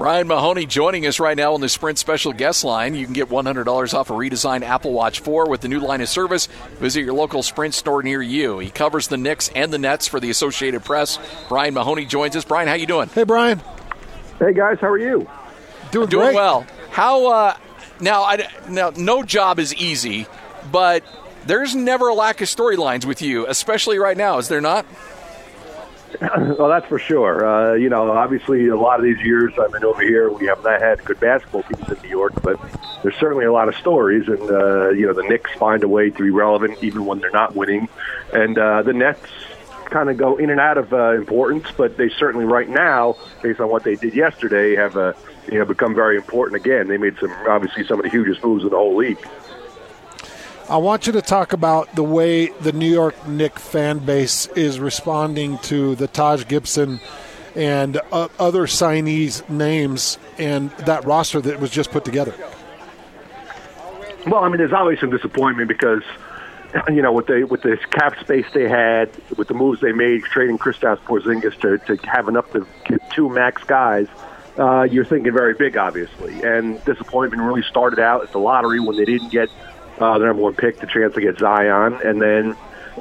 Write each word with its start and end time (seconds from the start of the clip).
Brian 0.00 0.26
Mahoney 0.26 0.64
joining 0.64 1.06
us 1.06 1.20
right 1.20 1.36
now 1.36 1.52
on 1.52 1.60
the 1.60 1.68
Sprint 1.68 1.98
Special 1.98 2.32
Guest 2.32 2.64
Line. 2.64 2.94
You 2.94 3.04
can 3.04 3.12
get 3.12 3.28
$100 3.28 3.92
off 3.92 4.08
a 4.08 4.14
redesigned 4.14 4.62
Apple 4.62 4.94
Watch 4.94 5.20
4 5.20 5.46
with 5.50 5.60
the 5.60 5.68
new 5.68 5.78
line 5.78 6.00
of 6.00 6.08
service. 6.08 6.46
Visit 6.78 7.02
your 7.02 7.12
local 7.12 7.42
Sprint 7.42 7.74
store 7.74 8.02
near 8.02 8.22
you. 8.22 8.60
He 8.60 8.70
covers 8.70 9.08
the 9.08 9.18
Knicks 9.18 9.50
and 9.54 9.70
the 9.70 9.76
Nets 9.76 10.08
for 10.08 10.18
the 10.18 10.30
Associated 10.30 10.86
Press. 10.86 11.18
Brian 11.50 11.74
Mahoney 11.74 12.06
joins 12.06 12.34
us. 12.34 12.46
Brian, 12.46 12.66
how 12.66 12.76
you 12.76 12.86
doing? 12.86 13.10
Hey, 13.10 13.24
Brian. 13.24 13.60
Hey, 14.38 14.54
guys. 14.54 14.78
How 14.80 14.88
are 14.88 14.96
you? 14.96 15.28
Doing, 15.90 16.08
doing 16.08 16.28
great. 16.28 16.34
well. 16.34 16.64
How 16.92 17.26
uh, 17.26 17.56
now? 18.00 18.22
I, 18.22 18.48
now, 18.70 18.92
no 18.96 19.22
job 19.22 19.58
is 19.58 19.74
easy, 19.74 20.26
but 20.72 21.04
there's 21.44 21.74
never 21.74 22.08
a 22.08 22.14
lack 22.14 22.40
of 22.40 22.48
storylines 22.48 23.04
with 23.04 23.20
you, 23.20 23.46
especially 23.46 23.98
right 23.98 24.16
now. 24.16 24.38
Is 24.38 24.48
there 24.48 24.62
not? 24.62 24.86
well, 26.58 26.68
that's 26.68 26.86
for 26.86 26.98
sure. 26.98 27.46
Uh, 27.46 27.74
you 27.74 27.88
know, 27.88 28.10
obviously, 28.10 28.68
a 28.68 28.76
lot 28.76 28.98
of 28.98 29.04
these 29.04 29.20
years 29.20 29.52
I've 29.58 29.72
been 29.72 29.84
over 29.84 30.02
here, 30.02 30.30
we 30.30 30.46
have 30.46 30.62
not 30.64 30.80
had 30.80 31.04
good 31.04 31.20
basketball 31.20 31.62
teams 31.62 31.88
in 31.88 32.02
New 32.02 32.08
York, 32.08 32.32
but 32.42 32.58
there's 33.02 33.16
certainly 33.16 33.44
a 33.44 33.52
lot 33.52 33.68
of 33.68 33.76
stories. 33.76 34.26
And, 34.28 34.42
uh, 34.50 34.90
you 34.90 35.06
know, 35.06 35.12
the 35.12 35.22
Knicks 35.22 35.50
find 35.52 35.82
a 35.82 35.88
way 35.88 36.10
to 36.10 36.22
be 36.22 36.30
relevant 36.30 36.82
even 36.82 37.04
when 37.04 37.20
they're 37.20 37.30
not 37.30 37.54
winning. 37.54 37.88
And 38.32 38.58
uh, 38.58 38.82
the 38.82 38.92
Nets 38.92 39.24
kind 39.86 40.08
of 40.08 40.16
go 40.16 40.36
in 40.36 40.50
and 40.50 40.60
out 40.60 40.78
of 40.78 40.92
uh, 40.92 41.14
importance, 41.14 41.66
but 41.76 41.96
they 41.96 42.08
certainly, 42.08 42.46
right 42.46 42.68
now, 42.68 43.16
based 43.42 43.60
on 43.60 43.68
what 43.68 43.84
they 43.84 43.96
did 43.96 44.14
yesterday, 44.14 44.76
have 44.76 44.96
uh, 44.96 45.12
you 45.50 45.58
know, 45.58 45.64
become 45.64 45.94
very 45.94 46.16
important 46.16 46.60
again. 46.60 46.88
They 46.88 46.96
made 46.96 47.18
some, 47.18 47.32
obviously, 47.48 47.84
some 47.84 47.98
of 47.98 48.04
the 48.04 48.10
hugest 48.10 48.42
moves 48.42 48.64
in 48.64 48.70
the 48.70 48.76
whole 48.76 48.96
league. 48.96 49.18
I 50.70 50.76
want 50.76 51.08
you 51.08 51.12
to 51.14 51.22
talk 51.22 51.52
about 51.52 51.96
the 51.96 52.04
way 52.04 52.46
the 52.46 52.70
New 52.70 52.88
York 52.88 53.26
Knicks 53.26 53.60
fan 53.60 53.98
base 53.98 54.46
is 54.54 54.78
responding 54.78 55.58
to 55.64 55.96
the 55.96 56.06
Taj 56.06 56.46
Gibson 56.46 57.00
and 57.56 58.00
uh, 58.12 58.28
other 58.38 58.68
signees' 58.68 59.48
names 59.50 60.16
and 60.38 60.70
that 60.86 61.04
roster 61.04 61.40
that 61.40 61.58
was 61.58 61.72
just 61.72 61.90
put 61.90 62.04
together. 62.04 62.32
Well, 64.28 64.44
I 64.44 64.48
mean, 64.48 64.58
there's 64.58 64.72
always 64.72 65.00
some 65.00 65.10
disappointment 65.10 65.66
because 65.66 66.04
you 66.88 67.02
know 67.02 67.12
with 67.12 67.26
the 67.26 67.42
with 67.42 67.62
the 67.62 67.76
cap 67.90 68.20
space 68.20 68.46
they 68.54 68.68
had, 68.68 69.10
with 69.36 69.48
the 69.48 69.54
moves 69.54 69.80
they 69.80 69.90
made, 69.90 70.22
trading 70.22 70.56
Kristaps 70.56 70.98
Porzingis 70.98 71.58
to 71.62 71.78
to 71.96 72.06
have 72.06 72.28
enough 72.28 72.48
to 72.52 72.64
get 72.84 73.00
two 73.10 73.28
max 73.28 73.64
guys. 73.64 74.06
Uh, 74.56 74.82
you're 74.82 75.04
thinking 75.04 75.32
very 75.32 75.54
big, 75.54 75.76
obviously, 75.76 76.42
and 76.42 76.84
disappointment 76.84 77.42
really 77.42 77.62
started 77.62 77.98
out 77.98 78.22
at 78.22 78.30
the 78.30 78.38
lottery 78.38 78.78
when 78.78 78.96
they 78.96 79.04
didn't 79.04 79.30
get 79.30 79.48
uh, 80.00 80.18
the 80.18 80.26
number 80.26 80.42
one 80.42 80.54
pick, 80.54 80.80
the 80.80 80.86
chance 80.86 81.14
to 81.14 81.20
get 81.20 81.38
Zion, 81.38 81.98
and 82.04 82.20
then 82.20 82.56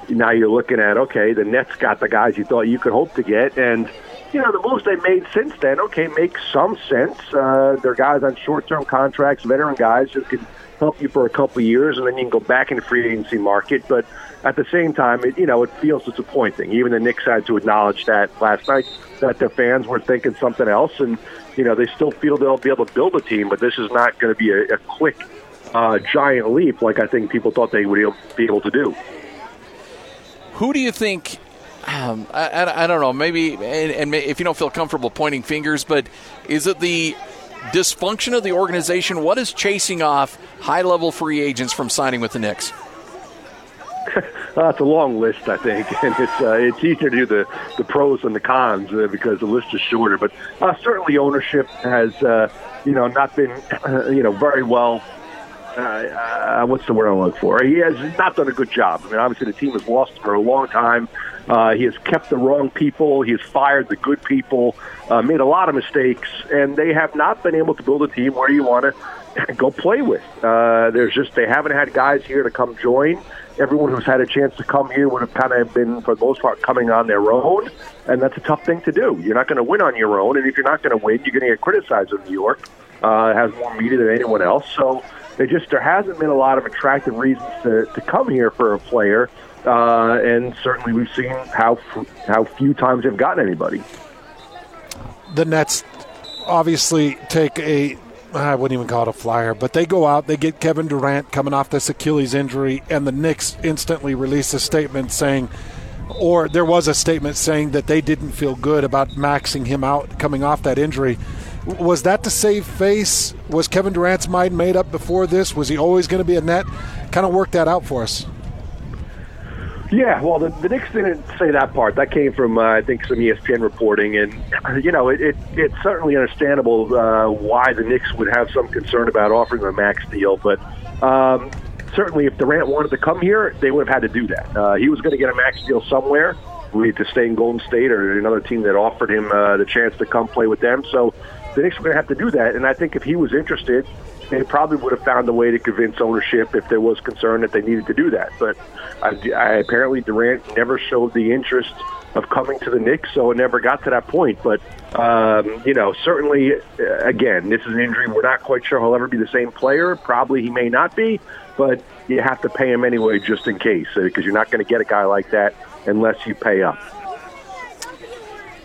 now 0.10 0.32
you're 0.32 0.50
looking 0.50 0.80
at 0.80 0.98
okay, 0.98 1.34
the 1.34 1.44
Nets 1.44 1.76
got 1.78 2.00
the 2.00 2.10
guys 2.10 2.38
you 2.38 2.44
thought 2.46 2.64
you 2.64 2.80
could 2.80 2.92
hope 2.92 3.14
to 3.16 3.24
get, 3.24 3.58
and 3.58 3.90
you 4.34 4.42
know 4.42 4.52
the 4.52 4.68
moves 4.68 4.84
they 4.84 4.96
made 4.98 5.26
since 5.34 5.54
then. 5.62 5.80
Okay, 5.80 6.08
make 6.08 6.38
some 6.52 6.78
sense. 6.88 7.18
Uh, 7.34 7.78
they're 7.82 7.96
guys 7.96 8.24
on 8.24 8.36
short-term 8.36 8.86
contracts, 8.86 9.44
veteran 9.44 9.76
guys 9.76 10.12
who 10.12 10.22
can 10.22 10.46
help 10.80 11.02
you 11.02 11.10
for 11.10 11.26
a 11.26 11.30
couple 11.30 11.60
of 11.60 11.66
years, 11.66 11.98
and 11.98 12.08
then 12.08 12.18
you 12.18 12.24
can 12.24 12.30
go 12.30 12.40
back 12.40 12.72
in 12.72 12.78
the 12.78 12.82
free 12.84 13.06
agency 13.06 13.38
market. 13.38 13.84
But 13.88 14.06
at 14.44 14.56
the 14.56 14.66
same 14.72 14.94
time, 14.94 15.24
it, 15.24 15.38
you 15.38 15.46
know 15.46 15.64
it 15.64 15.72
feels 15.82 16.04
disappointing. 16.06 16.72
Even 16.72 16.92
the 16.92 17.00
Knicks 17.00 17.26
had 17.26 17.46
to 17.48 17.58
acknowledge 17.58 18.06
that 18.06 18.30
last 18.42 18.68
night 18.68 18.86
that 19.20 19.40
their 19.40 19.50
fans 19.50 19.88
were 19.88 20.00
thinking 20.00 20.36
something 20.36 20.68
else, 20.68 21.00
and 21.00 21.18
you 21.56 21.64
know 21.64 21.76
they 21.76 21.88
still 21.88 22.12
feel 22.12 22.38
they'll 22.38 22.58
be 22.58 22.70
able 22.70 22.86
to 22.86 22.94
build 22.94 23.16
a 23.16 23.22
team, 23.22 23.50
but 23.50 23.60
this 23.60 23.78
is 23.78 23.92
not 23.92 24.20
going 24.20 24.34
to 24.34 24.38
be 24.38 24.52
a, 24.52 24.76
a 24.76 24.78
quick 24.78 25.18
uh, 25.74 26.00
giant 26.00 26.52
leap 26.52 26.82
like 26.82 27.00
I 27.00 27.08
think 27.08 27.32
people 27.32 27.52
thought 27.52 27.72
they 27.72 27.86
would 27.86 28.14
be 28.36 28.46
able 28.46 28.62
to 28.62 28.72
do. 28.72 28.96
Who 30.54 30.74
do 30.74 30.80
you 30.80 30.92
think? 30.92 31.38
Um, 31.86 32.28
I, 32.32 32.50
I, 32.50 32.84
I, 32.84 32.88
don't 32.88 33.00
know. 33.00 33.14
Maybe, 33.14 33.54
and, 33.54 33.64
and, 33.92 34.16
if 34.16 34.40
you 34.40 34.44
don't 34.44 34.58
feel 34.58 34.70
comfortable 34.70 35.10
pointing 35.10 35.44
fingers, 35.44 35.84
but 35.84 36.08
is 36.48 36.68
it 36.68 36.80
the 36.80 37.16
dysfunction 37.72 38.36
of 38.36 38.44
the 38.44 38.52
organization? 38.52 39.24
What 39.24 39.38
is 39.38 39.54
chasing 39.54 40.02
off 40.02 40.38
high 40.60 40.82
level 40.82 41.12
free 41.12 41.40
agents 41.40 41.74
from 41.74 41.90
signing 41.90 42.22
with 42.22 42.34
the 42.34 42.40
Knicks? 42.40 42.74
Uh, 44.58 44.70
it's 44.70 44.80
a 44.80 44.84
long 44.84 45.22
list, 45.22 45.48
I 45.48 45.58
think, 45.58 45.88
and 46.04 46.14
it's 46.20 46.42
uh, 46.42 46.54
it's 46.54 46.84
easier 46.84 47.10
to 47.12 47.16
do 47.16 47.26
the, 47.26 47.48
the 47.78 47.84
pros 47.84 48.24
and 48.24 48.36
the 48.36 48.40
cons 48.40 48.92
uh, 48.92 49.08
because 49.10 49.40
the 49.40 49.46
list 49.46 49.68
is 49.74 49.80
shorter. 49.80 50.18
But 50.18 50.32
uh, 50.60 50.76
certainly, 50.82 51.18
ownership 51.18 51.68
has 51.68 52.14
uh, 52.24 52.52
you 52.84 52.92
know 52.92 53.08
not 53.08 53.36
been 53.36 53.52
you 54.12 54.24
know 54.24 54.32
very 54.32 54.64
well 54.64 55.04
uh, 55.78 55.82
uh, 55.82 56.66
what's 56.66 56.86
the 56.86 56.94
word 56.94 57.10
I 57.10 57.14
look 57.14 57.38
for? 57.38 57.64
He 57.64 57.78
has 57.80 57.96
not 58.18 58.36
done 58.36 58.48
a 58.48 58.52
good 58.52 58.72
job. 58.72 59.02
I 59.06 59.10
mean, 59.10 59.20
obviously 59.20 59.52
the 59.52 59.58
team 59.58 59.72
has 59.74 59.88
lost 59.88 60.20
for 60.20 60.34
a 60.34 60.42
long 60.42 60.68
time. 60.68 61.08
Uh, 61.48 61.74
he 61.74 61.84
has 61.84 61.98
kept 62.00 62.30
the 62.30 62.38
wrong 62.38 62.70
people. 62.70 63.24
He 63.24 63.32
has 63.32 63.42
fired 63.42 63.90
the 63.90 63.96
good 63.96 64.22
people. 64.24 64.76
Uh, 65.10 65.22
made 65.24 65.40
a 65.40 65.46
lot 65.46 65.68
of 65.68 65.76
mistakes, 65.76 66.30
and 66.52 66.76
they 66.76 66.94
have 66.94 67.16
not 67.16 67.42
been 67.42 67.56
able 67.56 67.74
to 67.74 67.82
build 67.82 68.04
a 68.04 68.08
team 68.08 68.36
where 68.36 68.52
you 68.52 68.64
want 68.64 68.86
to 68.86 69.54
go 69.58 69.72
play 69.72 70.02
with. 70.02 70.22
Uh, 70.44 70.92
there's 70.92 71.14
just 71.14 71.34
they 71.34 71.48
haven't 71.48 71.72
had 71.72 71.92
guys 71.94 72.24
here 72.24 72.44
to 72.44 72.52
come 72.52 72.78
join. 72.78 73.20
Everyone 73.60 73.92
who's 73.92 74.06
had 74.06 74.22
a 74.22 74.28
chance 74.28 74.56
to 74.58 74.64
come 74.64 74.90
here 74.92 75.10
would 75.10 75.22
have 75.22 75.34
kind 75.34 75.52
of 75.52 75.74
been, 75.74 76.02
for 76.02 76.16
the 76.16 76.24
most 76.24 76.42
part, 76.42 76.62
coming 76.62 76.92
on 76.92 77.08
their 77.08 77.32
own, 77.32 77.70
and 78.08 78.22
that's 78.22 78.38
a 78.38 78.42
tough 78.42 78.64
thing 78.64 78.82
to 78.82 78.92
do. 78.92 79.20
You're 79.22 79.36
not 79.36 79.48
going 79.48 79.58
to 79.58 79.64
win 79.64 79.82
on 79.82 79.96
your 79.96 80.20
own, 80.22 80.38
and 80.38 80.48
if 80.48 80.56
you're 80.56 80.70
not 80.70 80.84
going 80.84 80.98
to 80.98 81.04
win, 81.04 81.22
you're 81.26 81.38
going 81.38 81.50
to 81.50 81.56
get 81.56 81.62
criticized 81.62 82.14
in 82.14 82.24
New 82.26 82.34
York. 82.34 82.70
Uh, 83.02 83.34
has 83.34 83.52
more 83.54 83.74
media 83.76 83.98
than 83.98 84.10
anyone 84.10 84.42
else, 84.42 84.66
so 84.76 85.02
they 85.40 85.48
just 85.48 85.70
there 85.70 85.80
hasn't 85.80 86.20
been 86.20 86.30
a 86.30 86.36
lot 86.36 86.58
of 86.58 86.66
attractive 86.66 87.16
reasons 87.16 87.50
to, 87.64 87.86
to 87.96 88.02
come 88.02 88.30
here 88.30 88.52
for 88.52 88.74
a 88.74 88.80
player, 88.80 89.30
uh, 89.66 90.20
and 90.22 90.54
certainly 90.62 90.92
we've 90.92 91.10
seen 91.16 91.30
how 91.30 91.80
how 92.28 92.44
few 92.44 92.74
times 92.74 93.06
they've 93.06 93.16
gotten 93.16 93.48
anybody. 93.48 93.82
The 95.36 95.46
Nets 95.46 95.86
obviously 96.46 97.16
take 97.30 97.58
a 97.58 97.98
I 98.34 98.56
wouldn't 98.56 98.78
even 98.78 98.88
call 98.88 99.04
it 99.04 99.08
a 99.08 99.14
flyer, 99.14 99.54
but 99.54 99.72
they 99.72 99.86
go 99.86 100.06
out, 100.06 100.28
they 100.28 100.36
get 100.36 100.60
Kevin 100.60 100.90
Durant 100.90 101.32
coming 101.32 101.54
off 101.54 101.70
this 101.70 101.90
Achilles 101.90 102.34
injury, 102.34 102.84
and 102.90 103.08
the 103.08 103.12
Knicks 103.14 103.56
instantly 103.64 104.16
release 104.16 104.54
a 104.54 104.60
statement 104.60 105.14
saying, 105.14 105.48
or 106.20 106.50
there 106.50 106.66
was 106.66 106.90
a 106.90 106.94
statement 106.94 107.38
saying 107.38 107.72
that 107.72 107.88
they 107.88 108.02
didn't 108.02 108.32
feel 108.32 108.56
good 108.56 108.84
about 108.84 109.10
maxing 109.12 109.66
him 109.66 109.86
out 109.86 110.20
coming 110.20 110.44
off 110.44 110.64
that 110.64 110.78
injury. 110.78 111.18
Was 111.66 112.04
that 112.04 112.24
to 112.24 112.30
save 112.30 112.66
face? 112.66 113.34
Was 113.50 113.68
Kevin 113.68 113.94
Durant's 113.94 114.28
mind 114.28 114.58
made 114.58 114.76
up 114.76 114.92
before 114.92 115.28
this? 115.28 115.56
Was 115.56 115.68
he 115.68 115.78
always 115.78 116.08
going 116.08 116.20
to 116.20 116.26
be 116.26 116.36
a 116.36 116.42
net? 116.42 116.66
Kind 117.12 117.26
of 117.26 117.34
work 117.34 117.52
that 117.52 117.68
out 117.68 117.86
for 117.86 118.04
us. 118.04 118.26
Yeah, 119.92 120.22
well, 120.22 120.38
the, 120.38 120.50
the 120.50 120.70
Knicks 120.70 120.92
didn't 120.94 121.26
say 121.40 121.50
that 121.50 121.74
part. 121.74 121.96
That 121.96 122.12
came 122.12 122.32
from, 122.34 122.60
uh, 122.60 122.62
I 122.62 122.82
think, 122.82 123.06
some 123.06 123.18
ESPN 123.18 123.62
reporting, 123.62 124.18
and 124.18 124.34
you 124.84 124.92
know, 124.92 125.10
it, 125.10 125.20
it 125.20 125.36
it's 125.54 125.74
certainly 125.82 126.16
understandable 126.16 126.96
uh, 126.96 127.30
why 127.32 127.74
the 127.74 127.82
Knicks 127.82 128.14
would 128.14 128.30
have 128.30 128.52
some 128.52 128.68
concern 128.68 129.08
about 129.08 129.32
offering 129.32 129.64
a 129.64 129.72
max 129.72 130.08
deal. 130.10 130.38
But 130.38 130.60
um, 131.02 131.50
certainly, 131.96 132.28
if 132.28 132.38
Durant 132.38 132.68
wanted 132.68 132.92
to 132.92 132.98
come 132.98 133.20
here, 133.20 133.56
they 133.62 133.72
would 133.72 133.88
have 133.88 134.02
had 134.02 134.08
to 134.08 134.14
do 134.14 134.28
that. 134.28 134.56
Uh, 134.56 134.76
he 134.76 134.90
was 134.90 135.02
going 135.02 135.12
to 135.12 135.18
get 135.18 135.30
a 135.30 135.36
max 135.36 135.64
deal 135.66 135.84
somewhere, 135.86 136.38
be 136.72 136.92
to 136.92 137.06
stay 137.06 137.26
in 137.26 137.34
Golden 137.34 137.60
State 137.68 137.92
or 137.92 138.20
another 138.20 138.42
team 138.42 138.62
that 138.64 138.76
offered 138.76 139.10
him 139.10 139.32
uh, 139.32 139.58
the 139.58 139.66
chance 139.66 139.98
to 139.98 140.06
come 140.06 140.28
play 140.28 140.46
with 140.46 140.60
them. 140.60 140.84
So 140.92 141.16
the 141.56 141.62
Knicks 141.62 141.78
were 141.78 141.84
going 141.84 141.94
to 141.94 141.98
have 141.98 142.08
to 142.08 142.16
do 142.16 142.32
that. 142.32 142.56
And 142.56 142.66
I 142.66 142.74
think 142.74 142.96
if 142.96 143.04
he 143.04 143.16
was 143.16 143.34
interested, 143.34 143.88
they 144.30 144.44
probably 144.44 144.78
would 144.78 144.92
have 144.92 145.04
found 145.04 145.28
a 145.28 145.34
way 145.34 145.52
to 145.52 145.60
convince 145.60 146.00
ownership 146.00 146.56
if 146.56 146.68
there 146.70 146.82
was 146.82 147.00
concern 147.00 147.42
that 147.42 147.52
they 147.52 147.62
needed 147.62 147.88
to 147.88 147.94
do 147.94 148.12
that. 148.12 148.32
But 148.40 148.58
I, 149.02 149.18
I, 149.32 149.54
apparently 149.56 150.02
Durant 150.02 150.56
never 150.56 150.78
showed 150.78 151.14
the 151.14 151.32
interest 151.32 151.74
of 152.16 152.30
coming 152.30 152.60
to 152.60 152.70
the 152.70 152.80
Knicks, 152.80 153.10
so 153.14 153.32
it 153.32 153.38
never 153.38 153.60
got 153.60 153.84
to 153.84 153.90
that 153.92 154.08
point. 154.08 154.40
But 154.44 154.62
um, 154.98 155.62
you 155.66 155.74
know, 155.74 155.94
certainly, 156.04 156.54
uh, 156.54 156.98
again, 157.00 157.50
this 157.50 157.62
is 157.62 157.68
an 157.68 157.80
injury. 157.80 158.08
We're 158.08 158.22
not 158.22 158.42
quite 158.42 158.66
sure 158.66 158.80
he'll 158.80 158.96
ever 158.96 159.08
be 159.08 159.18
the 159.18 159.28
same 159.28 159.52
player. 159.52 159.96
Probably 159.96 160.42
he 160.42 160.50
may 160.50 160.70
not 160.70 160.96
be, 160.96 161.20
but 161.58 161.84
you 162.08 162.22
have 162.22 162.42
to 162.42 162.50
pay 162.50 162.72
him 162.72 162.84
anyway 162.84 163.20
just 163.20 163.48
in 163.48 163.60
case, 163.60 163.88
because 163.96 164.26
you're 164.26 164.34
not 164.34 164.50
going 164.50 164.64
to 164.64 164.70
get 164.70 164.82
a 164.82 164.86
guy 164.86 165.06
like 165.06 165.32
that 165.32 165.54
unless 165.86 166.26
you 166.26 166.36
pay 166.36 166.64
up. 166.64 166.80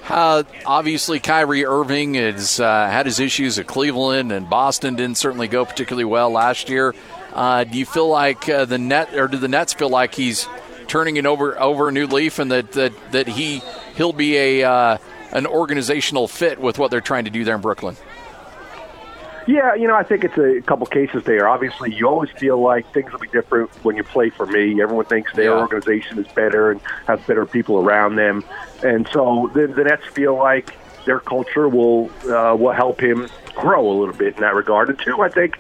Uh, 0.08 0.42
obviously, 0.66 1.18
Kyrie 1.18 1.64
Irving 1.64 2.14
has 2.14 2.60
uh, 2.60 2.88
had 2.88 3.06
his 3.06 3.20
issues 3.20 3.58
at 3.58 3.66
Cleveland, 3.66 4.32
and 4.32 4.48
Boston 4.48 4.96
didn't 4.96 5.16
certainly 5.16 5.48
go 5.48 5.64
particularly 5.64 6.04
well 6.04 6.30
last 6.30 6.68
year. 6.68 6.94
Uh, 7.32 7.64
do 7.64 7.78
you 7.78 7.86
feel 7.86 8.08
like 8.08 8.48
uh, 8.48 8.64
the 8.64 8.78
net, 8.78 9.14
or 9.14 9.28
do 9.28 9.38
the 9.38 9.48
Nets 9.48 9.72
feel 9.72 9.88
like 9.88 10.14
he's 10.14 10.46
turning 10.88 11.16
it 11.16 11.26
over 11.26 11.58
over 11.58 11.88
a 11.88 11.92
new 11.92 12.06
leaf, 12.06 12.38
and 12.38 12.50
that 12.52 12.72
that, 12.72 12.92
that 13.12 13.28
he 13.28 13.62
he'll 13.96 14.12
be 14.12 14.36
a 14.36 14.62
uh, 14.70 14.98
an 15.32 15.46
organizational 15.46 16.28
fit 16.28 16.60
with 16.60 16.78
what 16.78 16.90
they're 16.90 17.00
trying 17.00 17.24
to 17.24 17.30
do 17.30 17.44
there 17.44 17.56
in 17.56 17.62
Brooklyn? 17.62 17.96
Yeah, 19.46 19.74
you 19.74 19.86
know, 19.86 19.94
I 19.94 20.04
think 20.04 20.24
it's 20.24 20.38
a 20.38 20.62
couple 20.62 20.86
cases 20.86 21.24
there. 21.24 21.48
Obviously, 21.48 21.94
you 21.94 22.08
always 22.08 22.30
feel 22.30 22.58
like 22.60 22.90
things 22.94 23.12
will 23.12 23.18
be 23.18 23.28
different 23.28 23.70
when 23.84 23.94
you 23.94 24.02
play 24.02 24.30
for 24.30 24.46
me. 24.46 24.80
Everyone 24.80 25.04
thinks 25.04 25.34
their 25.34 25.52
yeah. 25.52 25.60
organization 25.60 26.18
is 26.18 26.26
better 26.28 26.70
and 26.70 26.80
has 27.06 27.20
better 27.20 27.44
people 27.44 27.78
around 27.78 28.16
them, 28.16 28.42
and 28.82 29.06
so 29.08 29.50
the, 29.52 29.66
the 29.66 29.84
Nets 29.84 30.06
feel 30.06 30.34
like 30.36 30.74
their 31.04 31.20
culture 31.20 31.68
will 31.68 32.10
uh, 32.24 32.56
will 32.58 32.72
help 32.72 33.00
him 33.00 33.28
grow 33.54 33.86
a 33.86 33.96
little 33.98 34.14
bit 34.14 34.36
in 34.36 34.40
that 34.40 34.54
regard. 34.54 34.88
And 34.88 34.98
two, 34.98 35.20
I 35.20 35.28
think 35.28 35.58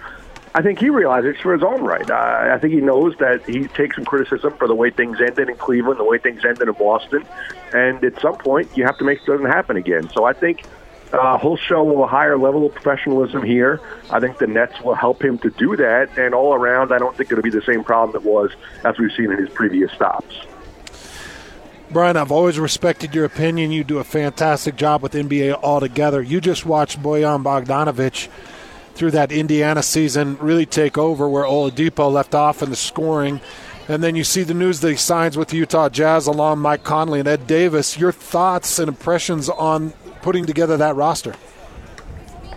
I 0.54 0.62
think 0.62 0.78
he 0.78 0.88
realizes 0.88 1.38
for 1.40 1.52
his 1.52 1.62
own 1.62 1.82
right. 1.82 2.08
Uh, 2.08 2.52
I 2.54 2.58
think 2.58 2.72
he 2.72 2.80
knows 2.80 3.16
that 3.18 3.44
he 3.44 3.66
takes 3.68 3.96
some 3.96 4.06
criticism 4.06 4.54
for 4.56 4.66
the 4.66 4.74
way 4.74 4.90
things 4.90 5.20
ended 5.20 5.50
in 5.50 5.56
Cleveland, 5.56 6.00
the 6.00 6.04
way 6.04 6.16
things 6.16 6.42
ended 6.44 6.68
in 6.68 6.74
Boston, 6.74 7.26
and 7.74 8.02
at 8.02 8.18
some 8.20 8.36
point 8.36 8.70
you 8.76 8.84
have 8.84 8.96
to 8.98 9.04
make 9.04 9.20
sure 9.24 9.34
it 9.34 9.38
doesn't 9.38 9.52
happen 9.52 9.76
again. 9.76 10.08
So 10.10 10.24
I 10.24 10.32
think 10.32 10.64
uh, 11.14 11.38
he'll 11.38 11.56
show 11.56 12.02
a 12.02 12.06
higher 12.06 12.36
level 12.36 12.66
of 12.66 12.74
professionalism 12.74 13.42
here. 13.42 13.80
I 14.10 14.20
think 14.20 14.38
the 14.38 14.46
Nets 14.46 14.80
will 14.82 14.94
help 14.94 15.22
him 15.22 15.38
to 15.38 15.50
do 15.50 15.76
that. 15.76 16.18
And 16.18 16.34
all 16.34 16.54
around, 16.54 16.92
I 16.92 16.98
don't 16.98 17.16
think 17.16 17.30
it'll 17.30 17.42
be 17.42 17.50
the 17.50 17.62
same 17.62 17.84
problem 17.84 18.22
it 18.22 18.28
was 18.28 18.50
as 18.84 18.98
we've 18.98 19.12
seen 19.12 19.30
in 19.30 19.38
his 19.38 19.48
previous 19.50 19.92
stops. 19.92 20.34
Brian, 21.90 22.16
I've 22.16 22.32
always 22.32 22.58
respected 22.58 23.14
your 23.14 23.24
opinion. 23.24 23.70
You 23.70 23.84
do 23.84 23.98
a 23.98 24.04
fantastic 24.04 24.74
job 24.76 25.02
with 25.02 25.12
NBA 25.12 25.62
altogether. 25.62 26.20
You 26.20 26.40
just 26.40 26.66
watched 26.66 27.00
Bojan 27.00 27.44
Bogdanovic 27.44 28.28
through 28.94 29.12
that 29.12 29.30
Indiana 29.30 29.82
season 29.82 30.36
really 30.40 30.66
take 30.66 30.96
over 30.98 31.28
where 31.28 31.44
Oladipo 31.44 32.10
left 32.10 32.34
off 32.34 32.62
in 32.62 32.70
the 32.70 32.76
scoring. 32.76 33.40
And 33.86 34.02
then 34.02 34.16
you 34.16 34.24
see 34.24 34.42
the 34.42 34.54
news 34.54 34.80
that 34.80 34.90
he 34.90 34.96
signs 34.96 35.36
with 35.36 35.48
the 35.48 35.56
Utah 35.58 35.88
Jazz 35.88 36.26
along 36.26 36.60
Mike 36.60 36.84
Conley 36.84 37.20
and 37.20 37.28
Ed 37.28 37.46
Davis. 37.46 37.98
Your 37.98 38.12
thoughts 38.12 38.78
and 38.78 38.88
impressions 38.88 39.48
on 39.50 39.92
putting 40.24 40.46
together 40.46 40.78
that 40.78 40.96
roster? 40.96 41.34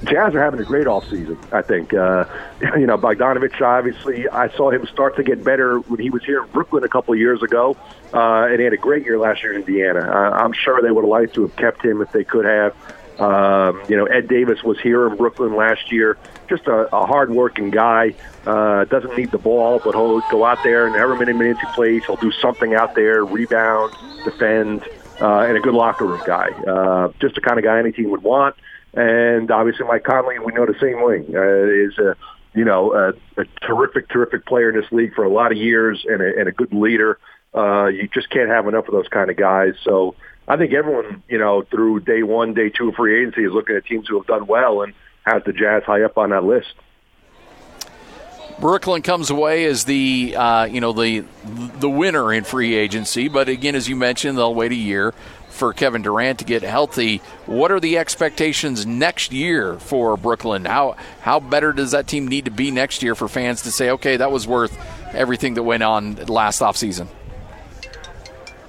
Jazz 0.04 0.34
are 0.34 0.42
having 0.42 0.60
a 0.60 0.64
great 0.64 0.88
off 0.88 1.04
season. 1.10 1.38
I 1.52 1.62
think. 1.62 1.94
Uh, 1.94 2.24
you 2.62 2.88
know, 2.88 2.98
Bogdanovic. 2.98 3.62
Obviously, 3.62 4.28
I 4.30 4.50
saw 4.56 4.72
him 4.72 4.88
start 4.88 5.18
to 5.18 5.24
get 5.24 5.44
better 5.44 5.80
when 5.80 6.00
he 6.00 6.10
was 6.10 6.24
here 6.24 6.44
in 6.44 6.50
Brooklyn 6.50 6.84
a 6.84 6.88
couple 6.88 7.14
of 7.14 7.20
years 7.20 7.44
ago, 7.44 7.76
uh, 8.14 8.48
and 8.50 8.58
he 8.60 8.64
had 8.64 8.74
a 8.74 8.78
great 8.78 9.06
year 9.06 9.20
last 9.20 9.44
year 9.44 9.54
in 9.54 9.60
Indiana. 9.60 10.00
Uh, 10.00 10.44
I'm 10.44 10.54
sure 10.54 10.82
they 10.82 10.92
would 10.92 11.04
have 11.04 11.10
liked 11.10 11.34
to 11.36 11.42
have 11.42 11.56
kept 11.58 11.84
him 11.84 12.02
if 12.02 12.12
they 12.12 12.24
could 12.24 12.46
have. 12.46 12.74
Um, 13.20 13.82
you 13.90 13.98
know, 13.98 14.06
Ed 14.06 14.28
Davis 14.28 14.64
was 14.64 14.80
here 14.80 15.08
in 15.08 15.18
Brooklyn 15.18 15.56
last 15.56 15.92
year. 15.92 16.18
Just 16.48 16.68
a, 16.68 16.96
a 16.96 17.06
hard-working 17.06 17.72
guy. 17.72 18.14
Uh, 18.46 18.86
doesn't 18.86 19.18
need 19.18 19.32
the 19.32 19.40
ball, 19.40 19.82
but 19.84 19.96
he'll 19.96 20.22
go 20.30 20.46
out 20.46 20.64
there 20.64 20.86
and 20.86 20.96
every 20.96 21.18
minute 21.18 21.36
minutes 21.36 21.60
he 21.60 21.66
plays, 21.74 22.06
he'll 22.06 22.16
do 22.18 22.32
something 22.32 22.76
out 22.76 22.94
there, 22.94 23.26
rebound, 23.26 23.92
defend, 24.24 24.88
uh, 25.22 25.40
and 25.42 25.58
a 25.58 25.60
good 25.60 25.74
locker 25.74 26.06
room 26.06 26.22
guy. 26.26 26.50
Uh, 26.68 27.12
just 27.20 27.36
the 27.36 27.42
kind 27.42 27.58
of 27.60 27.66
guy 27.66 27.80
any 27.80 27.92
team 27.92 28.12
would 28.12 28.24
want. 28.24 28.56
And 28.94 29.52
obviously, 29.52 29.86
Mike 29.86 30.04
Conley, 30.04 30.40
we 30.40 30.54
know 30.54 30.66
the 30.66 30.80
same 30.80 31.04
way, 31.04 31.20
uh, 31.36 31.88
is 31.88 31.98
a 31.98 32.16
you 32.58 32.66
know 32.66 32.94
a, 32.94 33.42
a 33.42 33.46
terrific, 33.62 34.10
terrific 34.10 34.46
player 34.46 34.70
in 34.70 34.80
this 34.80 34.92
league 34.92 35.14
for 35.14 35.24
a 35.24 35.30
lot 35.30 35.52
of 35.52 35.58
years 35.58 36.06
and 36.08 36.22
a, 36.22 36.40
and 36.40 36.48
a 36.48 36.52
good 36.52 36.74
leader. 36.74 37.20
Uh, 37.56 37.88
you 37.88 38.08
just 38.14 38.30
can't 38.30 38.50
have 38.50 38.68
enough 38.68 38.88
of 38.88 38.94
those 38.94 39.08
kind 39.08 39.30
of 39.30 39.38
guys. 39.38 39.74
So 39.84 40.16
I 40.48 40.58
think 40.58 40.74
everyone, 40.74 41.24
you 41.28 41.38
know, 41.38 41.64
through 41.64 42.02
day 42.02 42.24
one, 42.24 42.54
day 42.54 42.70
two 42.70 42.90
of 42.90 42.96
free 42.96 43.22
agency 43.22 43.44
is 43.44 43.52
looking 43.52 43.76
at 43.76 43.86
teams 43.86 44.08
who 44.08 44.18
have 44.18 44.28
done 44.28 44.48
well 44.48 44.82
and 44.82 44.94
has 45.26 45.44
the 45.46 45.54
Jazz 45.54 45.84
high 45.84 46.04
up 46.04 46.18
on 46.18 46.30
that 46.30 46.44
list. 46.44 46.74
Brooklyn 48.60 49.04
comes 49.04 49.30
away 49.30 49.66
as 49.66 49.86
the 49.86 50.36
uh, 50.36 50.66
you 50.66 50.82
know 50.82 50.94
the 50.94 51.24
the 51.44 51.90
winner 51.90 52.34
in 52.34 52.44
free 52.44 52.76
agency, 52.76 53.28
but 53.28 53.50
again, 53.50 53.76
as 53.76 53.88
you 53.88 53.96
mentioned, 53.96 54.38
they'll 54.38 54.56
wait 54.56 54.72
a 54.72 54.76
year 54.76 55.14
for 55.50 55.74
Kevin 55.74 56.02
Durant 56.02 56.40
to 56.40 56.46
get 56.46 56.64
healthy. 56.64 57.18
What 57.46 57.72
are 57.72 57.80
the 57.80 57.98
expectations 57.98 58.86
next 58.86 59.32
year 59.32 59.78
for 59.80 60.18
Brooklyn? 60.18 60.66
How 60.66 60.96
how 61.22 61.40
better 61.40 61.72
does 61.72 61.92
that 61.92 62.08
team 62.08 62.28
need 62.28 62.46
to 62.46 62.52
be 62.52 62.72
next 62.72 63.04
year 63.04 63.16
for 63.16 63.28
fans 63.28 63.62
to 63.64 63.72
say, 63.72 63.92
okay, 63.92 64.18
that 64.18 64.32
was 64.32 64.48
worth 64.48 64.78
everything 65.14 65.54
that 65.56 65.64
went 65.64 65.84
on 65.84 66.16
last 66.26 66.62
offseason? 66.62 67.08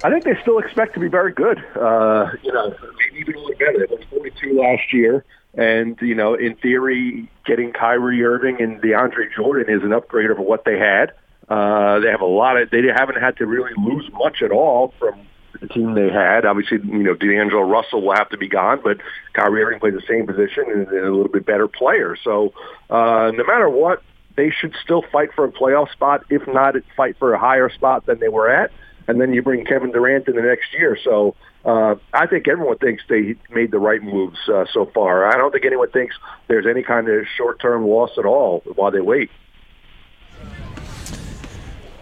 I 0.03 0.09
think 0.09 0.23
they 0.23 0.37
still 0.41 0.59
expect 0.59 0.93
to 0.93 0.99
be 0.99 1.09
very 1.09 1.33
good. 1.33 1.57
Uh, 1.75 2.31
you 2.41 2.53
know, 2.53 2.73
maybe 2.99 3.21
even 3.21 3.35
a 3.35 3.39
little 3.39 3.55
better. 3.57 3.85
They 3.87 3.95
won 3.95 4.03
42 4.09 4.53
last 4.53 4.93
year. 4.93 5.25
And, 5.53 5.97
you 6.01 6.15
know, 6.15 6.35
in 6.35 6.55
theory, 6.55 7.29
getting 7.45 7.73
Kyrie 7.73 8.23
Irving 8.23 8.61
and 8.61 8.81
DeAndre 8.81 9.33
Jordan 9.35 9.73
is 9.73 9.83
an 9.83 9.93
upgrade 9.93 10.29
over 10.29 10.41
what 10.41 10.63
they 10.63 10.77
had. 10.77 11.13
Uh, 11.47 11.99
they 11.99 12.09
have 12.09 12.21
a 12.21 12.25
lot 12.25 12.57
of, 12.57 12.69
they 12.69 12.83
haven't 12.95 13.19
had 13.19 13.37
to 13.37 13.47
really 13.47 13.71
lose 13.75 14.07
much 14.13 14.43
at 14.43 14.51
all 14.51 14.93
from 14.99 15.19
the 15.59 15.67
team 15.67 15.95
they 15.95 16.09
had. 16.09 16.45
Obviously, 16.45 16.77
you 16.83 17.03
know, 17.03 17.15
D'Angelo 17.15 17.63
Russell 17.63 18.03
will 18.03 18.13
have 18.15 18.29
to 18.29 18.37
be 18.37 18.47
gone, 18.47 18.81
but 18.83 18.97
Kyrie 19.33 19.63
Irving 19.63 19.79
plays 19.79 19.95
the 19.95 20.03
same 20.07 20.27
position 20.27 20.65
and, 20.67 20.87
and 20.87 21.05
a 21.05 21.11
little 21.11 21.31
bit 21.31 21.45
better 21.47 21.67
player. 21.67 22.15
So, 22.23 22.53
uh, 22.91 23.31
no 23.33 23.43
matter 23.43 23.69
what, 23.69 24.03
they 24.37 24.51
should 24.51 24.75
still 24.83 25.03
fight 25.11 25.29
for 25.35 25.45
a 25.45 25.51
playoff 25.51 25.91
spot. 25.91 26.23
If 26.29 26.47
not, 26.47 26.75
fight 26.95 27.17
for 27.17 27.33
a 27.33 27.39
higher 27.39 27.69
spot 27.69 28.05
than 28.05 28.19
they 28.19 28.29
were 28.29 28.49
at 28.49 28.71
and 29.09 29.19
then 29.19 29.33
you 29.33 29.41
bring 29.41 29.65
Kevin 29.65 29.91
Durant 29.91 30.27
in 30.27 30.35
the 30.35 30.43
next 30.43 30.71
year. 30.71 30.95
So 31.03 31.35
uh, 31.65 31.95
I 32.13 32.27
think 32.27 32.47
everyone 32.47 32.77
thinks 32.77 33.01
they 33.09 33.35
made 33.49 33.71
the 33.71 33.79
right 33.79 34.03
moves 34.03 34.37
uh, 34.47 34.65
so 34.71 34.85
far. 34.85 35.25
I 35.25 35.35
don't 35.35 35.51
think 35.51 35.65
anyone 35.65 35.89
thinks 35.89 36.15
there's 36.47 36.67
any 36.67 36.83
kind 36.83 37.09
of 37.09 37.25
short-term 37.35 37.87
loss 37.87 38.11
at 38.19 38.25
all 38.25 38.59
while 38.75 38.91
they 38.91 39.01
wait. 39.01 39.31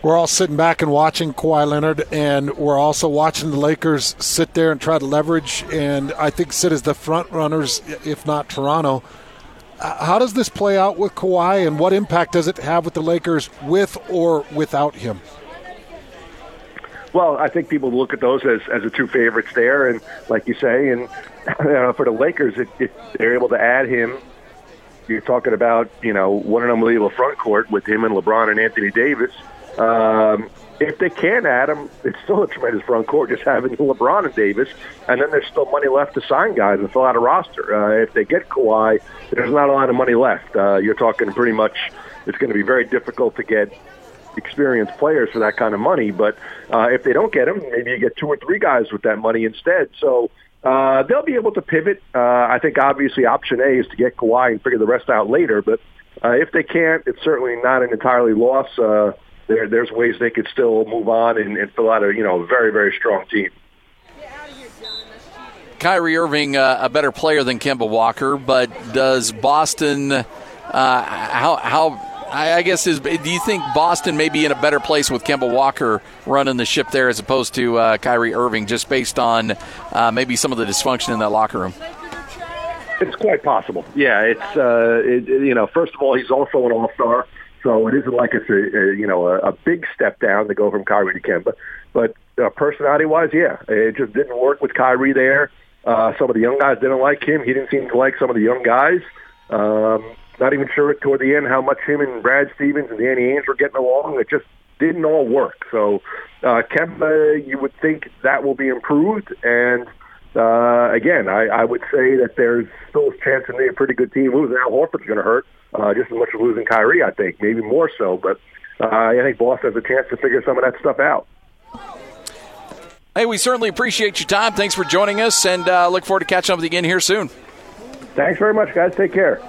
We're 0.04 0.18
all 0.18 0.27
sitting 0.27 0.57
back 0.57 0.81
and 0.81 0.92
watching 0.92 1.33
Kawhi 1.33 1.65
Leonard, 1.65 2.04
and 2.12 2.56
we're 2.57 2.77
also 2.77 3.07
watching 3.07 3.51
the 3.51 3.57
Lakers 3.57 4.13
sit 4.19 4.53
there 4.53 4.74
and 4.74 4.80
try 4.80 5.00
to 5.00 5.06
leverage, 5.06 5.63
and 5.71 6.12
I 6.13 6.30
think 6.30 6.51
sit 6.51 6.74
as 6.74 6.81
the 6.81 6.94
front 6.94 7.31
runners, 7.31 7.81
if 8.06 8.25
not 8.25 8.50
Toronto. 8.50 9.01
Uh, 9.80 10.06
how 10.06 10.19
does 10.19 10.33
this 10.33 10.50
play 10.50 10.77
out 10.77 10.98
with 10.98 11.15
Kawhi, 11.15 11.65
and 11.65 11.80
what 11.80 11.94
impact 11.94 12.33
does 12.33 12.48
it 12.48 12.57
have 12.57 12.83
with 12.83 12.95
the 12.95 13.01
Lakers, 13.01 13.50
with 13.63 13.98
or 14.10 14.45
without 14.53 14.95
him? 14.95 15.21
Well, 17.17 17.35
I 17.35 17.47
think 17.47 17.67
people 17.67 17.89
look 17.89 18.13
at 18.13 18.19
those 18.19 18.45
as, 18.45 18.61
as 18.71 18.83
the 18.83 18.91
two 18.91 19.07
favorites 19.07 19.49
there, 19.55 19.89
and 19.89 20.01
like 20.29 20.47
you 20.47 20.53
say, 20.53 20.89
and 20.89 21.01
you 21.61 21.65
know, 21.65 21.91
for 21.91 22.05
the 22.05 22.11
Lakers, 22.11 22.53
if, 22.59 22.69
if 22.79 22.91
they're 23.13 23.33
able 23.33 23.49
to 23.49 23.59
add 23.59 23.89
him, 23.89 24.19
you're 25.07 25.21
talking 25.21 25.53
about 25.53 25.89
you 26.03 26.13
know 26.13 26.29
what 26.29 26.61
an 26.61 26.69
unbelievable 26.69 27.09
front 27.09 27.39
court 27.39 27.71
with 27.71 27.87
him 27.89 28.03
and 28.03 28.13
LeBron 28.13 28.51
and 28.51 28.59
Anthony 28.59 28.91
Davis. 28.91 29.31
Um, 29.79 30.51
if 30.79 30.99
they 30.99 31.09
can 31.09 31.47
add 31.47 31.69
him, 31.69 31.89
it's 32.03 32.19
still 32.23 32.43
a 32.43 32.47
tremendous 32.47 32.83
front 32.83 33.07
court 33.07 33.31
just 33.31 33.41
having 33.41 33.75
LeBron 33.77 34.25
and 34.25 34.35
Davis, 34.35 34.69
and 35.07 35.19
then 35.19 35.31
there's 35.31 35.47
still 35.47 35.65
money 35.71 35.87
left 35.87 36.13
to 36.13 36.21
sign 36.21 36.53
guys 36.53 36.79
and 36.79 36.93
fill 36.93 37.03
out 37.03 37.15
a 37.15 37.19
roster. 37.19 37.73
Uh, 37.73 38.03
if 38.03 38.13
they 38.13 38.25
get 38.25 38.47
Kawhi, 38.47 38.99
there's 39.31 39.51
not 39.51 39.69
a 39.69 39.73
lot 39.73 39.89
of 39.89 39.95
money 39.95 40.13
left. 40.13 40.55
Uh, 40.55 40.75
you're 40.75 40.93
talking 40.93 41.33
pretty 41.33 41.53
much. 41.53 41.77
It's 42.27 42.37
going 42.37 42.49
to 42.49 42.53
be 42.53 42.61
very 42.61 42.85
difficult 42.85 43.37
to 43.37 43.43
get 43.43 43.73
experienced 44.38 44.98
players 44.98 45.30
for 45.31 45.39
that 45.39 45.57
kind 45.57 45.74
of 45.74 45.80
money. 45.80 46.12
But 46.12 46.38
uh, 46.72 46.88
if 46.92 47.04
they 47.04 47.13
don't 47.13 47.34
get 47.34 47.45
them, 47.45 47.62
maybe 47.72 47.92
you 47.92 48.00
get 48.00 48.18
two 48.18 48.28
or 48.28 48.38
three 48.38 48.60
guys 48.60 48.92
with 48.92 49.04
that 49.04 49.18
money 49.18 49.45
instead. 49.45 49.89
So 50.00 50.30
uh, 50.63 51.04
they'll 51.04 51.24
be 51.24 51.36
able 51.36 51.51
to 51.54 51.62
pivot. 51.62 52.01
Uh, 52.13 52.19
I 52.19 52.60
think 52.62 52.78
obviously 52.78 53.25
option 53.25 53.62
A 53.62 53.80
is 53.80 53.88
to 53.88 53.95
get 53.95 54.18
Kawhi 54.18 54.51
and 54.51 54.62
figure 54.62 54.80
the 54.80 54.86
rest 54.86 55.10
out 55.10 55.30
later. 55.30 55.62
But 55.62 55.80
uh, 56.24 56.31
if 56.31 56.51
they 56.51 56.63
can't, 56.63 57.04
it's 57.06 57.22
certainly 57.24 57.56
not 57.63 57.84
an 57.84 57.92
entirely 57.92 58.34
loss. 58.34 58.68
Uh, 58.78 59.13
there, 59.48 59.68
there's 59.69 59.92
ways 59.92 60.16
they 60.19 60.30
could 60.30 60.48
still 60.51 60.86
move 60.86 61.07
on 61.07 61.39
and, 61.39 61.57
and 61.57 61.72
fill 61.74 61.89
out 61.89 62.04
a 62.04 62.13
you 62.13 62.24
know 62.24 62.45
very 62.45 62.72
very 62.72 62.94
strong 62.98 63.25
team. 63.28 63.50
Kyrie 65.80 66.18
Irving, 66.18 66.57
uh, 66.57 66.80
a 66.81 66.89
better 66.89 67.12
player 67.12 67.44
than 67.44 67.60
Kemba 67.60 67.88
Walker, 67.88 68.36
but 68.36 68.69
does 68.94 69.31
Boston? 69.31 70.12
Uh, 70.12 70.24
how 71.04 71.56
how 71.56 71.89
I, 72.31 72.62
guess 72.62 72.88
is 72.88 73.00
do 73.00 73.29
you 73.29 73.39
think 73.46 73.63
Boston 73.74 74.17
may 74.17 74.29
be 74.29 74.46
in 74.46 74.51
a 74.51 74.62
better 74.62 74.79
place 74.79 75.10
with 75.10 75.24
Kemba 75.24 75.51
Walker 75.51 76.01
running 76.25 76.57
the 76.57 76.65
ship 76.65 76.89
there 76.91 77.10
as 77.10 77.19
opposed 77.19 77.55
to 77.55 77.77
uh, 77.77 77.98
Kyrie 77.98 78.34
Irving, 78.34 78.65
just 78.65 78.89
based 78.89 79.19
on 79.19 79.51
uh, 79.91 80.12
maybe 80.12 80.36
some 80.36 80.51
of 80.51 80.57
the 80.57 80.65
dysfunction 80.65 81.13
in 81.13 81.19
that 81.19 81.29
locker 81.29 81.60
room? 81.60 81.74
It's 83.00 83.15
quite 83.15 83.43
possible. 83.43 83.86
Yeah, 83.96 84.22
it's 84.22 84.57
uh, 84.57 85.01
it, 85.05 85.27
you 85.27 85.53
know, 85.53 85.67
first 85.67 85.93
of 85.93 86.01
all, 86.01 86.17
he's 86.17 86.31
also 86.31 86.65
an 86.65 86.72
All 86.72 86.91
Star, 86.96 87.27
so 87.63 87.88
it 87.88 87.93
isn't 87.93 88.13
like 88.13 88.31
it's 88.34 88.50
a, 88.50 88.53
a 88.53 88.96
you 88.96 89.05
know 89.05 89.27
a, 89.27 89.39
a 89.39 89.51
big 89.51 89.86
step 89.93 90.19
down 90.19 90.48
to 90.48 90.55
go 90.55 90.72
from 90.72 90.84
Kyrie 90.84 91.19
to 91.19 91.22
Kemba. 91.22 91.53
But 91.93 92.15
uh, 92.41 92.50
personality 92.50 93.05
wise, 93.05 93.29
yeah, 93.34 93.57
it 93.67 93.98
just 93.98 94.13
didn't 94.13 94.39
work 94.39 94.62
with 94.62 94.74
Kyrie 94.74 95.13
there. 95.13 95.51
Uh, 95.86 96.13
some 96.17 96.29
of 96.29 96.34
the 96.34 96.41
young 96.41 96.57
guys 96.60 96.77
didn't 96.81 97.00
like 97.00 97.24
him. 97.24 97.43
He 97.43 97.53
didn't 97.53 97.69
seem 97.69 97.88
to 97.88 97.98
like 97.98 98.15
some 98.19 98.29
of 98.29 98.36
the 98.36 98.41
young 98.41 98.63
guys. 98.63 99.01
Um, 99.50 100.03
not 100.39 100.53
even 100.53 100.70
sure 100.74 100.94
toward 100.96 101.22
the 101.22 101.36
end 101.36 101.48
how 101.48 101.62
much 101.62 101.79
him 101.86 102.01
and 102.01 102.22
Brad 102.22 102.51
Stevens 102.56 102.89
and 102.89 103.00
Danny 103.00 103.24
Ainge 103.24 103.48
were 103.48 103.56
getting 103.56 103.77
along. 103.77 104.20
It 104.20 104.29
just 104.29 104.46
didn't 104.79 105.06
all 105.06 105.25
work. 105.25 105.65
So 105.72 106.01
uh, 106.44 106.62
Kemba, 106.72 107.46
you 107.46 107.58
would 107.60 107.74
think 107.82 108.10
that 108.24 108.44
will 108.44 108.56
be 108.56 108.67
improved. 108.67 109.34
And 109.44 109.88
uh, 110.36 110.91
again, 110.94 111.27
I, 111.27 111.48
I 111.48 111.63
would 111.65 111.82
say 111.91 112.15
that 112.17 112.36
there's 112.38 112.67
still 112.89 113.10
a 113.10 113.17
chance 113.24 113.46
to 113.48 113.53
be 113.53 113.67
a 113.67 113.74
pretty 113.74 113.94
good 113.94 114.13
team. 114.13 114.34
Losing 114.34 114.58
Al 114.58 114.72
Horford's 114.72 115.06
going 115.06 115.17
to 115.17 115.24
hurt 115.24 115.48
uh, 115.74 115.94
just 115.94 116.12
as 116.12 116.17
much 116.17 116.29
as 116.34 116.39
losing 116.39 116.65
Kyrie, 116.65 117.03
I 117.03 117.12
think, 117.12 117.41
maybe 117.41 117.62
more 117.62 117.89
so. 117.98 118.17
But 118.17 118.39
uh, 118.79 118.88
I 118.88 119.22
think 119.24 119.38
Boston 119.38 119.74
has 119.74 119.84
a 119.84 119.88
chance 119.88 120.08
to 120.10 120.17
figure 120.17 120.44
some 120.46 120.58
of 120.58 120.63
that 120.63 120.79
stuff 120.79 121.00
out. 121.00 121.27
Hey, 123.15 123.25
we 123.25 123.38
certainly 123.38 123.70
appreciate 123.70 124.20
your 124.20 124.27
time. 124.27 124.53
Thanks 124.53 124.75
for 124.75 124.84
joining 124.84 125.22
us, 125.22 125.44
and 125.44 125.67
uh, 125.67 125.88
look 125.89 126.06
forward 126.06 126.20
to 126.20 126.25
catching 126.25 126.53
up 126.53 126.58
with 126.58 126.65
you 126.65 126.67
again 126.67 126.84
here 126.84 127.00
soon. 127.00 127.29
Thanks 128.15 128.38
very 128.38 128.53
much, 128.53 128.74
guys. 128.75 128.96
Take 128.96 129.13
care. 129.13 129.41